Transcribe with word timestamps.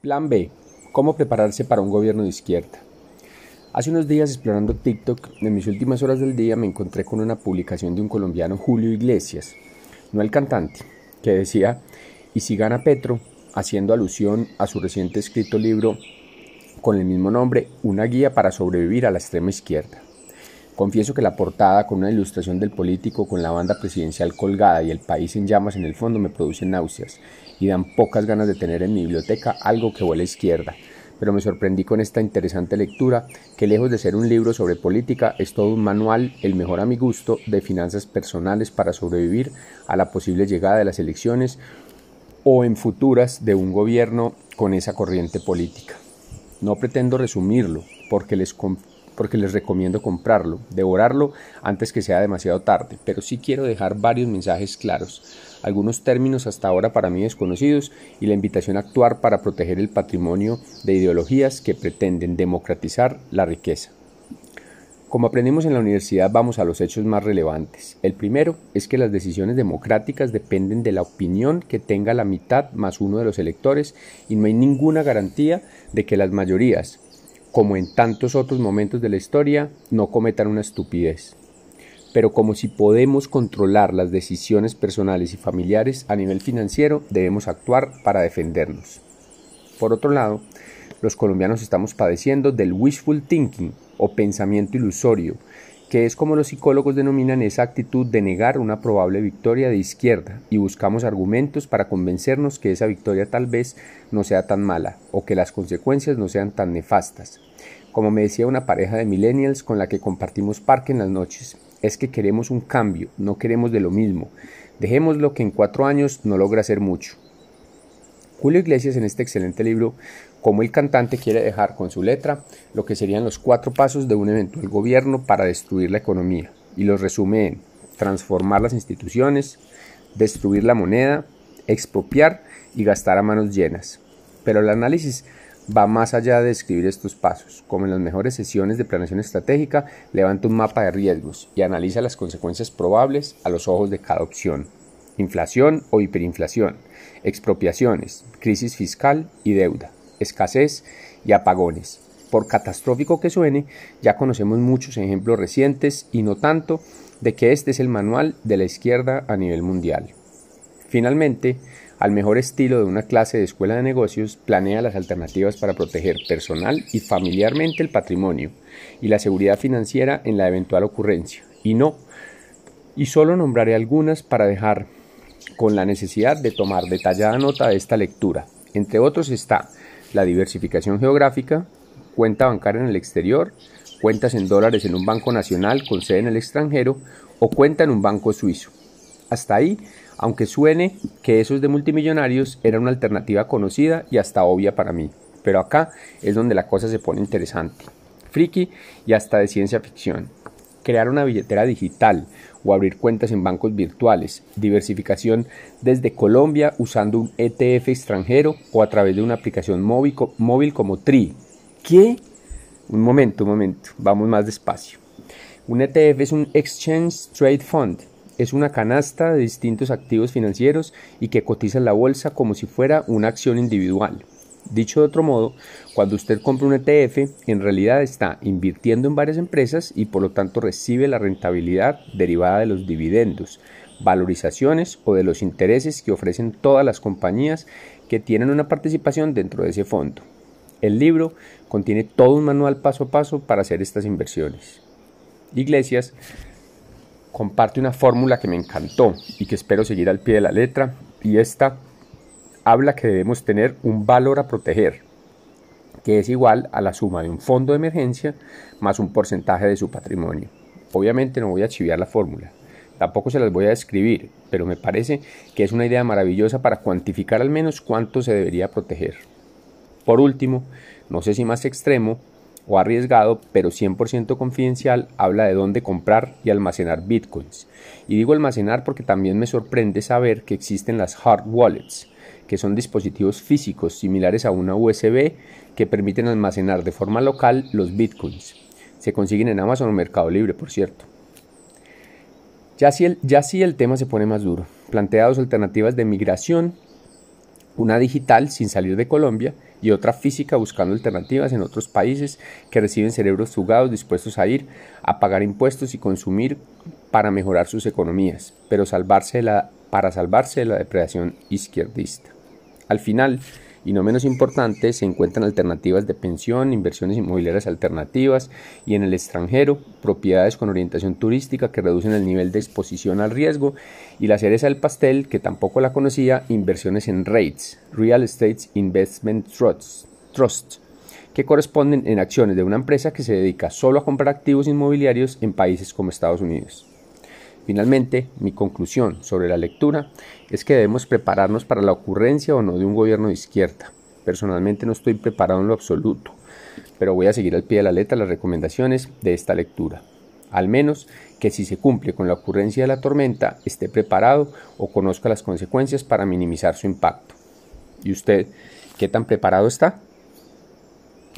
Plan 0.00 0.28
B. 0.28 0.50
¿Cómo 0.92 1.16
prepararse 1.16 1.64
para 1.64 1.80
un 1.80 1.90
gobierno 1.90 2.22
de 2.22 2.28
izquierda? 2.28 2.78
Hace 3.72 3.90
unos 3.90 4.06
días 4.06 4.30
explorando 4.30 4.74
TikTok, 4.74 5.30
en 5.40 5.54
mis 5.54 5.66
últimas 5.66 6.02
horas 6.02 6.20
del 6.20 6.36
día 6.36 6.54
me 6.54 6.66
encontré 6.66 7.04
con 7.04 7.20
una 7.20 7.36
publicación 7.36 7.94
de 7.94 8.02
un 8.02 8.08
colombiano 8.08 8.56
Julio 8.56 8.92
Iglesias, 8.92 9.54
no 10.12 10.20
el 10.20 10.30
cantante, 10.30 10.80
que 11.22 11.30
decía, 11.30 11.80
y 12.34 12.40
si 12.40 12.56
gana 12.56 12.84
Petro, 12.84 13.20
haciendo 13.54 13.94
alusión 13.94 14.48
a 14.58 14.66
su 14.66 14.80
reciente 14.80 15.18
escrito 15.18 15.58
libro 15.58 15.96
con 16.82 16.98
el 16.98 17.06
mismo 17.06 17.30
nombre, 17.30 17.68
Una 17.82 18.04
guía 18.04 18.34
para 18.34 18.52
sobrevivir 18.52 19.06
a 19.06 19.10
la 19.10 19.18
extrema 19.18 19.50
izquierda. 19.50 20.02
Confieso 20.76 21.14
que 21.14 21.22
la 21.22 21.36
portada 21.36 21.86
con 21.86 21.98
una 21.98 22.10
ilustración 22.10 22.60
del 22.60 22.70
político 22.70 23.26
con 23.26 23.42
la 23.42 23.50
banda 23.50 23.80
presidencial 23.80 24.36
colgada 24.36 24.82
y 24.82 24.90
el 24.90 24.98
país 24.98 25.34
en 25.34 25.46
llamas 25.46 25.74
en 25.74 25.86
el 25.86 25.94
fondo 25.94 26.18
me 26.18 26.28
produce 26.28 26.66
náuseas 26.66 27.18
y 27.58 27.68
dan 27.68 27.96
pocas 27.96 28.26
ganas 28.26 28.46
de 28.46 28.56
tener 28.56 28.82
en 28.82 28.92
mi 28.92 29.00
biblioteca 29.00 29.56
algo 29.62 29.94
que 29.94 30.04
huele 30.04 30.20
a 30.20 30.24
izquierda. 30.24 30.74
Pero 31.18 31.32
me 31.32 31.40
sorprendí 31.40 31.84
con 31.84 32.02
esta 32.02 32.20
interesante 32.20 32.76
lectura 32.76 33.26
que 33.56 33.66
lejos 33.66 33.90
de 33.90 33.96
ser 33.96 34.14
un 34.14 34.28
libro 34.28 34.52
sobre 34.52 34.76
política 34.76 35.34
es 35.38 35.54
todo 35.54 35.72
un 35.72 35.82
manual, 35.82 36.34
el 36.42 36.54
mejor 36.54 36.80
a 36.80 36.84
mi 36.84 36.98
gusto, 36.98 37.38
de 37.46 37.62
finanzas 37.62 38.04
personales 38.04 38.70
para 38.70 38.92
sobrevivir 38.92 39.52
a 39.86 39.96
la 39.96 40.10
posible 40.10 40.46
llegada 40.46 40.76
de 40.76 40.84
las 40.84 40.98
elecciones 40.98 41.58
o 42.44 42.64
en 42.64 42.76
futuras 42.76 43.46
de 43.46 43.54
un 43.54 43.72
gobierno 43.72 44.34
con 44.56 44.74
esa 44.74 44.92
corriente 44.92 45.40
política. 45.40 45.94
No 46.60 46.76
pretendo 46.76 47.16
resumirlo 47.16 47.82
porque 48.10 48.36
les 48.36 48.52
porque 49.16 49.36
les 49.36 49.52
recomiendo 49.52 50.02
comprarlo, 50.02 50.60
devorarlo 50.70 51.32
antes 51.62 51.92
que 51.92 52.02
sea 52.02 52.20
demasiado 52.20 52.60
tarde, 52.60 52.98
pero 53.04 53.22
sí 53.22 53.38
quiero 53.38 53.64
dejar 53.64 53.96
varios 53.96 54.28
mensajes 54.28 54.76
claros, 54.76 55.22
algunos 55.62 56.04
términos 56.04 56.46
hasta 56.46 56.68
ahora 56.68 56.92
para 56.92 57.10
mí 57.10 57.22
desconocidos 57.22 57.92
y 58.20 58.26
la 58.26 58.34
invitación 58.34 58.76
a 58.76 58.80
actuar 58.80 59.20
para 59.20 59.42
proteger 59.42 59.78
el 59.78 59.88
patrimonio 59.88 60.60
de 60.84 60.94
ideologías 60.94 61.60
que 61.60 61.74
pretenden 61.74 62.36
democratizar 62.36 63.18
la 63.30 63.46
riqueza. 63.46 63.90
Como 65.08 65.28
aprendimos 65.28 65.64
en 65.64 65.72
la 65.72 65.78
universidad 65.78 66.32
vamos 66.32 66.58
a 66.58 66.64
los 66.64 66.80
hechos 66.80 67.04
más 67.04 67.22
relevantes. 67.22 67.96
El 68.02 68.12
primero 68.12 68.56
es 68.74 68.88
que 68.88 68.98
las 68.98 69.12
decisiones 69.12 69.54
democráticas 69.54 70.32
dependen 70.32 70.82
de 70.82 70.90
la 70.90 71.02
opinión 71.02 71.60
que 71.60 71.78
tenga 71.78 72.12
la 72.12 72.24
mitad 72.24 72.72
más 72.72 73.00
uno 73.00 73.18
de 73.18 73.24
los 73.24 73.38
electores 73.38 73.94
y 74.28 74.34
no 74.34 74.46
hay 74.46 74.52
ninguna 74.52 75.04
garantía 75.04 75.62
de 75.92 76.04
que 76.04 76.16
las 76.16 76.32
mayorías, 76.32 76.98
como 77.56 77.78
en 77.78 77.86
tantos 77.94 78.34
otros 78.34 78.60
momentos 78.60 79.00
de 79.00 79.08
la 79.08 79.16
historia, 79.16 79.70
no 79.90 80.08
cometan 80.08 80.46
una 80.46 80.60
estupidez. 80.60 81.36
Pero 82.12 82.30
como 82.34 82.54
si 82.54 82.68
podemos 82.68 83.28
controlar 83.28 83.94
las 83.94 84.10
decisiones 84.10 84.74
personales 84.74 85.32
y 85.32 85.38
familiares 85.38 86.04
a 86.08 86.16
nivel 86.16 86.42
financiero, 86.42 87.02
debemos 87.08 87.48
actuar 87.48 87.92
para 88.04 88.20
defendernos. 88.20 89.00
Por 89.80 89.94
otro 89.94 90.10
lado, 90.10 90.42
los 91.00 91.16
colombianos 91.16 91.62
estamos 91.62 91.94
padeciendo 91.94 92.52
del 92.52 92.74
wishful 92.74 93.22
thinking 93.22 93.72
o 93.96 94.14
pensamiento 94.14 94.76
ilusorio, 94.76 95.36
que 95.88 96.04
es 96.04 96.16
como 96.16 96.34
los 96.34 96.48
psicólogos 96.48 96.96
denominan 96.96 97.42
esa 97.42 97.62
actitud 97.62 98.06
de 98.06 98.20
negar 98.20 98.58
una 98.58 98.80
probable 98.80 99.20
victoria 99.20 99.68
de 99.68 99.76
izquierda 99.76 100.40
y 100.50 100.56
buscamos 100.56 101.04
argumentos 101.04 101.66
para 101.66 101.88
convencernos 101.88 102.58
que 102.58 102.72
esa 102.72 102.86
victoria 102.86 103.26
tal 103.26 103.46
vez 103.46 103.76
no 104.10 104.24
sea 104.24 104.46
tan 104.46 104.62
mala 104.62 104.96
o 105.12 105.24
que 105.24 105.36
las 105.36 105.52
consecuencias 105.52 106.18
no 106.18 106.28
sean 106.28 106.50
tan 106.50 106.72
nefastas. 106.72 107.40
Como 107.92 108.10
me 108.10 108.22
decía 108.22 108.46
una 108.46 108.66
pareja 108.66 108.96
de 108.96 109.04
millennials 109.04 109.62
con 109.62 109.78
la 109.78 109.88
que 109.88 110.00
compartimos 110.00 110.60
parque 110.60 110.92
en 110.92 110.98
las 110.98 111.08
noches, 111.08 111.56
es 111.82 111.96
que 111.96 112.10
queremos 112.10 112.50
un 112.50 112.60
cambio, 112.60 113.08
no 113.16 113.38
queremos 113.38 113.70
de 113.70 113.80
lo 113.80 113.90
mismo. 113.90 114.28
Dejémoslo 114.80 115.34
que 115.34 115.42
en 115.42 115.50
cuatro 115.50 115.86
años 115.86 116.20
no 116.24 116.36
logra 116.36 116.60
hacer 116.60 116.80
mucho. 116.80 117.16
Julio 118.38 118.60
Iglesias 118.60 118.96
en 118.96 119.04
este 119.04 119.22
excelente 119.22 119.64
libro, 119.64 119.94
como 120.46 120.62
el 120.62 120.70
cantante 120.70 121.18
quiere 121.18 121.42
dejar 121.42 121.74
con 121.74 121.90
su 121.90 122.04
letra 122.04 122.44
lo 122.72 122.84
que 122.84 122.94
serían 122.94 123.24
los 123.24 123.40
cuatro 123.40 123.74
pasos 123.74 124.06
de 124.06 124.14
un 124.14 124.28
eventual 124.28 124.68
gobierno 124.68 125.24
para 125.24 125.44
destruir 125.44 125.90
la 125.90 125.98
economía, 125.98 126.52
y 126.76 126.84
los 126.84 127.00
resume 127.00 127.48
en 127.48 127.60
transformar 127.96 128.60
las 128.60 128.72
instituciones, 128.72 129.58
destruir 130.14 130.62
la 130.62 130.74
moneda, 130.74 131.26
expropiar 131.66 132.44
y 132.76 132.84
gastar 132.84 133.18
a 133.18 133.22
manos 133.22 133.56
llenas. 133.56 133.98
Pero 134.44 134.60
el 134.60 134.68
análisis 134.68 135.24
va 135.76 135.88
más 135.88 136.14
allá 136.14 136.38
de 136.38 136.46
describir 136.46 136.86
estos 136.86 137.16
pasos. 137.16 137.64
Como 137.66 137.86
en 137.86 137.90
las 137.90 137.98
mejores 137.98 138.34
sesiones 138.34 138.78
de 138.78 138.84
planeación 138.84 139.18
estratégica, 139.18 139.86
levanta 140.12 140.46
un 140.46 140.54
mapa 140.54 140.84
de 140.84 140.92
riesgos 140.92 141.50
y 141.56 141.62
analiza 141.62 142.02
las 142.02 142.16
consecuencias 142.16 142.70
probables 142.70 143.34
a 143.42 143.50
los 143.50 143.66
ojos 143.66 143.90
de 143.90 143.98
cada 143.98 144.22
opción. 144.22 144.68
Inflación 145.16 145.82
o 145.90 146.00
hiperinflación, 146.00 146.76
expropiaciones, 147.24 148.24
crisis 148.38 148.76
fiscal 148.76 149.28
y 149.42 149.54
deuda, 149.54 149.90
escasez 150.20 150.84
y 151.24 151.32
apagones. 151.32 152.00
Por 152.30 152.48
catastrófico 152.48 153.20
que 153.20 153.30
suene, 153.30 153.66
ya 154.02 154.16
conocemos 154.16 154.58
muchos 154.58 154.96
ejemplos 154.96 155.38
recientes 155.38 156.08
y 156.12 156.22
no 156.22 156.36
tanto 156.36 156.80
de 157.20 157.34
que 157.34 157.52
este 157.52 157.70
es 157.70 157.80
el 157.80 157.88
manual 157.88 158.34
de 158.44 158.56
la 158.56 158.64
izquierda 158.64 159.24
a 159.28 159.36
nivel 159.36 159.62
mundial. 159.62 160.10
Finalmente, 160.88 161.56
al 161.98 162.10
mejor 162.10 162.36
estilo 162.36 162.78
de 162.78 162.84
una 162.84 163.02
clase 163.02 163.38
de 163.38 163.44
escuela 163.44 163.76
de 163.76 163.82
negocios, 163.82 164.36
planea 164.36 164.82
las 164.82 164.96
alternativas 164.96 165.56
para 165.56 165.72
proteger 165.72 166.16
personal 166.28 166.84
y 166.92 167.00
familiarmente 167.00 167.82
el 167.82 167.88
patrimonio 167.88 168.50
y 169.00 169.08
la 169.08 169.18
seguridad 169.18 169.58
financiera 169.58 170.20
en 170.24 170.36
la 170.36 170.46
eventual 170.46 170.84
ocurrencia. 170.84 171.42
Y 171.62 171.74
no, 171.74 171.96
y 172.96 173.06
solo 173.06 173.36
nombraré 173.36 173.74
algunas 173.74 174.22
para 174.22 174.46
dejar 174.46 174.86
con 175.56 175.74
la 175.74 175.86
necesidad 175.86 176.36
de 176.36 176.50
tomar 176.50 176.84
detallada 176.84 177.38
nota 177.38 177.68
de 177.68 177.76
esta 177.76 177.96
lectura. 177.96 178.46
Entre 178.74 178.98
otros 178.98 179.30
está 179.30 179.70
la 180.12 180.24
diversificación 180.24 181.00
geográfica, 181.00 181.66
cuenta 182.14 182.46
bancaria 182.46 182.82
en 182.82 182.88
el 182.88 182.96
exterior, 182.96 183.52
cuentas 184.00 184.34
en 184.34 184.48
dólares 184.48 184.84
en 184.84 184.94
un 184.94 185.04
banco 185.06 185.32
nacional 185.32 185.82
con 185.88 186.02
sede 186.02 186.20
en 186.20 186.28
el 186.28 186.36
extranjero 186.36 186.98
o 187.38 187.48
cuenta 187.50 187.84
en 187.84 187.90
un 187.90 188.02
banco 188.02 188.32
suizo. 188.32 188.70
Hasta 189.30 189.56
ahí 189.56 189.78
aunque 190.18 190.46
suene 190.46 190.96
que 191.22 191.40
esos 191.40 191.60
de 191.60 191.68
multimillonarios 191.68 192.58
era 192.62 192.80
una 192.80 192.90
alternativa 192.90 193.48
conocida 193.48 194.06
y 194.10 194.18
hasta 194.18 194.44
obvia 194.44 194.74
para 194.74 194.92
mí. 194.92 195.10
Pero 195.42 195.60
acá 195.60 195.90
es 196.22 196.34
donde 196.34 196.54
la 196.54 196.66
cosa 196.66 196.88
se 196.88 196.98
pone 196.98 197.20
interesante. 197.20 197.84
Friki 198.30 198.70
y 199.06 199.12
hasta 199.12 199.38
de 199.38 199.48
ciencia 199.48 199.80
ficción. 199.80 200.28
Crear 200.82 201.08
una 201.08 201.24
billetera 201.24 201.64
digital 201.64 202.26
o 202.66 202.74
abrir 202.74 202.96
cuentas 202.96 203.30
en 203.30 203.44
bancos 203.44 203.74
virtuales. 203.74 204.42
Diversificación 204.56 205.46
desde 205.80 206.12
Colombia 206.12 206.74
usando 206.78 207.20
un 207.20 207.30
ETF 207.38 207.88
extranjero 207.88 208.56
o 208.72 208.82
a 208.82 208.90
través 208.90 209.16
de 209.16 209.22
una 209.22 209.34
aplicación 209.34 209.82
móvil, 209.82 210.14
móvil 210.38 210.74
como 210.74 210.98
TRI. 210.98 211.34
¿Qué? 211.82 212.16
Un 212.88 213.00
momento, 213.00 213.44
un 213.44 213.50
momento. 213.50 213.90
Vamos 213.98 214.28
más 214.28 214.46
despacio. 214.46 214.98
Un 215.68 215.80
ETF 215.80 216.20
es 216.20 216.32
un 216.32 216.48
Exchange 216.52 217.28
Trade 217.32 217.58
Fund 217.58 218.00
es 218.38 218.52
una 218.52 218.70
canasta 218.70 219.32
de 219.32 219.40
distintos 219.40 219.90
activos 219.90 220.32
financieros 220.32 220.92
y 221.20 221.28
que 221.28 221.44
cotiza 221.44 221.78
en 221.78 221.84
la 221.84 221.92
bolsa 221.92 222.34
como 222.34 222.54
si 222.54 222.66
fuera 222.66 223.04
una 223.06 223.28
acción 223.28 223.58
individual. 223.58 224.24
Dicho 224.70 225.00
de 225.00 225.06
otro 225.06 225.22
modo, 225.22 225.54
cuando 225.94 226.16
usted 226.16 226.40
compra 226.40 226.66
un 226.66 226.74
ETF, 226.74 227.30
en 227.46 227.60
realidad 227.60 228.02
está 228.02 228.38
invirtiendo 228.42 229.06
en 229.06 229.14
varias 229.14 229.36
empresas 229.36 229.92
y 229.94 230.06
por 230.06 230.22
lo 230.22 230.32
tanto 230.32 230.60
recibe 230.60 231.06
la 231.06 231.18
rentabilidad 231.18 232.00
derivada 232.14 232.60
de 232.60 232.66
los 232.66 232.86
dividendos, 232.86 233.60
valorizaciones 234.00 234.98
o 235.04 235.14
de 235.14 235.22
los 235.22 235.42
intereses 235.42 236.02
que 236.02 236.12
ofrecen 236.12 236.52
todas 236.52 236.84
las 236.84 237.00
compañías 237.00 237.66
que 238.08 238.18
tienen 238.20 238.50
una 238.50 238.68
participación 238.68 239.34
dentro 239.34 239.62
de 239.62 239.70
ese 239.70 239.84
fondo. 239.84 240.22
El 240.82 240.98
libro 240.98 241.34
contiene 241.68 242.04
todo 242.04 242.34
un 242.34 242.44
manual 242.44 242.76
paso 242.76 243.04
a 243.04 243.08
paso 243.08 243.40
para 243.40 243.62
hacer 243.62 243.80
estas 243.80 244.04
inversiones. 244.04 244.82
Iglesias 245.54 246.12
comparte 247.32 247.80
una 247.80 247.92
fórmula 247.92 248.40
que 248.40 248.48
me 248.48 248.56
encantó 248.56 249.14
y 249.38 249.46
que 249.46 249.54
espero 249.54 249.84
seguir 249.84 250.08
al 250.08 250.20
pie 250.20 250.34
de 250.34 250.40
la 250.40 250.52
letra 250.52 250.94
y 251.22 251.38
esta 251.38 251.76
habla 252.66 252.96
que 252.96 253.06
debemos 253.06 253.44
tener 253.44 253.76
un 253.84 254.06
valor 254.06 254.40
a 254.40 254.48
proteger 254.48 255.02
que 256.04 256.18
es 256.18 256.28
igual 256.28 256.68
a 256.72 256.80
la 256.80 256.92
suma 256.92 257.22
de 257.22 257.30
un 257.30 257.38
fondo 257.38 257.72
de 257.72 257.76
emergencia 257.76 258.34
más 258.80 258.98
un 258.98 259.12
porcentaje 259.12 259.66
de 259.66 259.76
su 259.76 259.88
patrimonio. 259.88 260.48
Obviamente 260.92 261.40
no 261.40 261.48
voy 261.48 261.62
a 261.62 261.68
chiviar 261.68 262.00
la 262.00 262.06
fórmula, 262.06 262.50
tampoco 262.98 263.30
se 263.30 263.38
las 263.38 263.52
voy 263.52 263.66
a 263.66 263.70
describir, 263.70 264.30
pero 264.50 264.66
me 264.66 264.76
parece 264.76 265.20
que 265.54 265.62
es 265.62 265.70
una 265.70 265.86
idea 265.86 266.02
maravillosa 266.02 266.60
para 266.60 266.80
cuantificar 266.80 267.40
al 267.40 267.50
menos 267.50 267.80
cuánto 267.80 268.20
se 268.20 268.34
debería 268.34 268.72
proteger. 268.72 269.14
Por 270.04 270.20
último, 270.20 270.64
no 271.08 271.22
sé 271.22 271.34
si 271.34 271.44
más 271.44 271.64
extremo, 271.64 272.18
o 272.66 272.80
arriesgado, 272.80 273.40
pero 273.52 273.70
100% 273.70 274.36
confidencial, 274.36 275.06
habla 275.16 275.44
de 275.44 275.54
dónde 275.54 275.82
comprar 275.82 276.34
y 276.42 276.50
almacenar 276.50 277.06
bitcoins. 277.06 277.68
Y 278.08 278.16
digo 278.16 278.32
almacenar 278.32 278.82
porque 278.82 279.04
también 279.04 279.38
me 279.38 279.46
sorprende 279.46 280.02
saber 280.02 280.42
que 280.42 280.54
existen 280.54 280.98
las 280.98 281.16
hard 281.24 281.44
wallets, 281.46 282.08
que 282.46 282.58
son 282.58 282.74
dispositivos 282.74 283.42
físicos 283.42 283.98
similares 283.98 284.44
a 284.44 284.50
una 284.50 284.74
USB 284.74 285.32
que 285.74 285.86
permiten 285.86 286.28
almacenar 286.28 286.84
de 286.84 286.92
forma 286.92 287.20
local 287.20 287.68
los 287.72 287.96
bitcoins. 287.96 288.54
Se 288.98 289.12
consiguen 289.12 289.48
en 289.48 289.60
Amazon 289.60 289.88
o 289.88 289.92
Mercado 289.92 290.30
Libre, 290.30 290.54
por 290.54 290.70
cierto. 290.70 291.04
Ya 292.78 292.92
si 292.92 293.04
el, 293.04 293.18
ya 293.22 293.40
el 293.52 293.74
tema 293.74 293.96
se 293.96 294.06
pone 294.06 294.26
más 294.26 294.42
duro. 294.42 294.66
Plantea 294.90 295.28
dos 295.28 295.38
alternativas 295.38 295.96
de 295.96 296.04
migración 296.04 296.74
una 297.76 297.98
digital 297.98 298.50
sin 298.50 298.68
salir 298.68 298.96
de 298.96 299.08
Colombia 299.08 299.54
y 299.82 299.90
otra 299.90 300.12
física 300.12 300.56
buscando 300.56 300.94
alternativas 300.94 301.52
en 301.52 301.62
otros 301.62 301.88
países 301.88 302.38
que 302.70 302.80
reciben 302.80 303.12
cerebros 303.12 303.50
fugados 303.50 303.90
dispuestos 303.90 304.38
a 304.38 304.46
ir 304.46 304.66
a 305.02 305.20
pagar 305.20 305.42
impuestos 305.42 305.94
y 305.94 305.98
consumir 305.98 306.56
para 307.10 307.30
mejorar 307.30 307.66
sus 307.66 307.86
economías, 307.86 308.54
pero 308.68 308.86
salvarse 308.86 309.42
la, 309.42 309.70
para 309.90 310.12
salvarse 310.12 310.60
de 310.60 310.66
la 310.66 310.78
depredación 310.78 311.34
izquierdista. 311.50 312.30
Al 312.88 313.00
final, 313.00 313.40
y 313.86 313.92
no 313.92 314.02
menos 314.02 314.24
importante, 314.24 314.92
se 314.92 315.04
encuentran 315.04 315.44
alternativas 315.44 316.08
de 316.08 316.14
pensión, 316.14 316.72
inversiones 316.72 317.16
inmobiliarias 317.16 317.68
alternativas 317.68 318.50
y 318.84 318.96
en 318.96 319.04
el 319.04 319.14
extranjero, 319.14 319.78
propiedades 320.02 320.56
con 320.56 320.68
orientación 320.68 321.14
turística 321.14 321.70
que 321.70 321.82
reducen 321.82 322.10
el 322.10 322.26
nivel 322.26 322.50
de 322.50 322.58
exposición 322.58 323.20
al 323.20 323.30
riesgo 323.30 323.74
y 324.18 324.26
la 324.26 324.38
cereza 324.38 324.66
del 324.66 324.78
pastel, 324.78 325.28
que 325.28 325.38
tampoco 325.38 325.80
la 325.80 325.92
conocía, 325.92 326.44
inversiones 326.48 327.06
en 327.06 327.24
REITs, 327.24 327.78
Real 327.92 328.24
Estate 328.24 328.58
Investment 328.74 329.46
Trusts, 329.46 330.08
Trust, 330.32 330.78
que 331.32 331.44
corresponden 331.44 332.08
en 332.08 332.18
acciones 332.18 332.56
de 332.56 332.64
una 332.64 332.76
empresa 332.76 333.12
que 333.12 333.22
se 333.22 333.34
dedica 333.34 333.70
solo 333.70 334.00
a 334.00 334.04
comprar 334.04 334.34
activos 334.34 334.66
inmobiliarios 334.66 335.38
en 335.42 335.52
países 335.52 335.94
como 335.94 336.10
Estados 336.10 336.40
Unidos. 336.40 336.95
Finalmente, 337.66 338.28
mi 338.38 338.52
conclusión 338.52 339.18
sobre 339.22 339.48
la 339.48 339.56
lectura 339.56 340.12
es 340.50 340.64
que 340.64 340.74
debemos 340.74 341.04
prepararnos 341.04 341.64
para 341.64 341.82
la 341.82 341.90
ocurrencia 341.90 342.54
o 342.54 342.62
no 342.62 342.78
de 342.78 342.84
un 342.84 342.94
gobierno 342.94 343.26
de 343.26 343.34
izquierda. 343.34 343.92
Personalmente 344.24 344.86
no 344.86 344.92
estoy 344.92 345.14
preparado 345.14 345.60
en 345.60 345.66
lo 345.66 345.74
absoluto, 345.74 346.30
pero 347.00 347.14
voy 347.14 347.26
a 347.26 347.32
seguir 347.32 347.56
al 347.56 347.64
pie 347.64 347.78
de 347.78 347.82
la 347.82 347.92
letra 347.92 348.16
las 348.16 348.28
recomendaciones 348.28 349.08
de 349.20 349.34
esta 349.34 349.54
lectura. 349.54 350.02
Al 350.52 350.68
menos 350.68 351.08
que 351.40 351.50
si 351.50 351.64
se 351.64 351.76
cumple 351.76 352.14
con 352.14 352.28
la 352.28 352.34
ocurrencia 352.34 352.84
de 352.84 352.88
la 352.88 353.00
tormenta, 353.00 353.58
esté 353.64 353.88
preparado 353.88 354.52
o 354.78 354.92
conozca 354.92 355.28
las 355.28 355.42
consecuencias 355.42 356.04
para 356.04 356.24
minimizar 356.24 356.76
su 356.76 356.86
impacto. 356.86 357.34
¿Y 358.04 358.12
usted 358.12 358.46
qué 358.96 359.08
tan 359.08 359.24
preparado 359.24 359.66
está? 359.66 360.00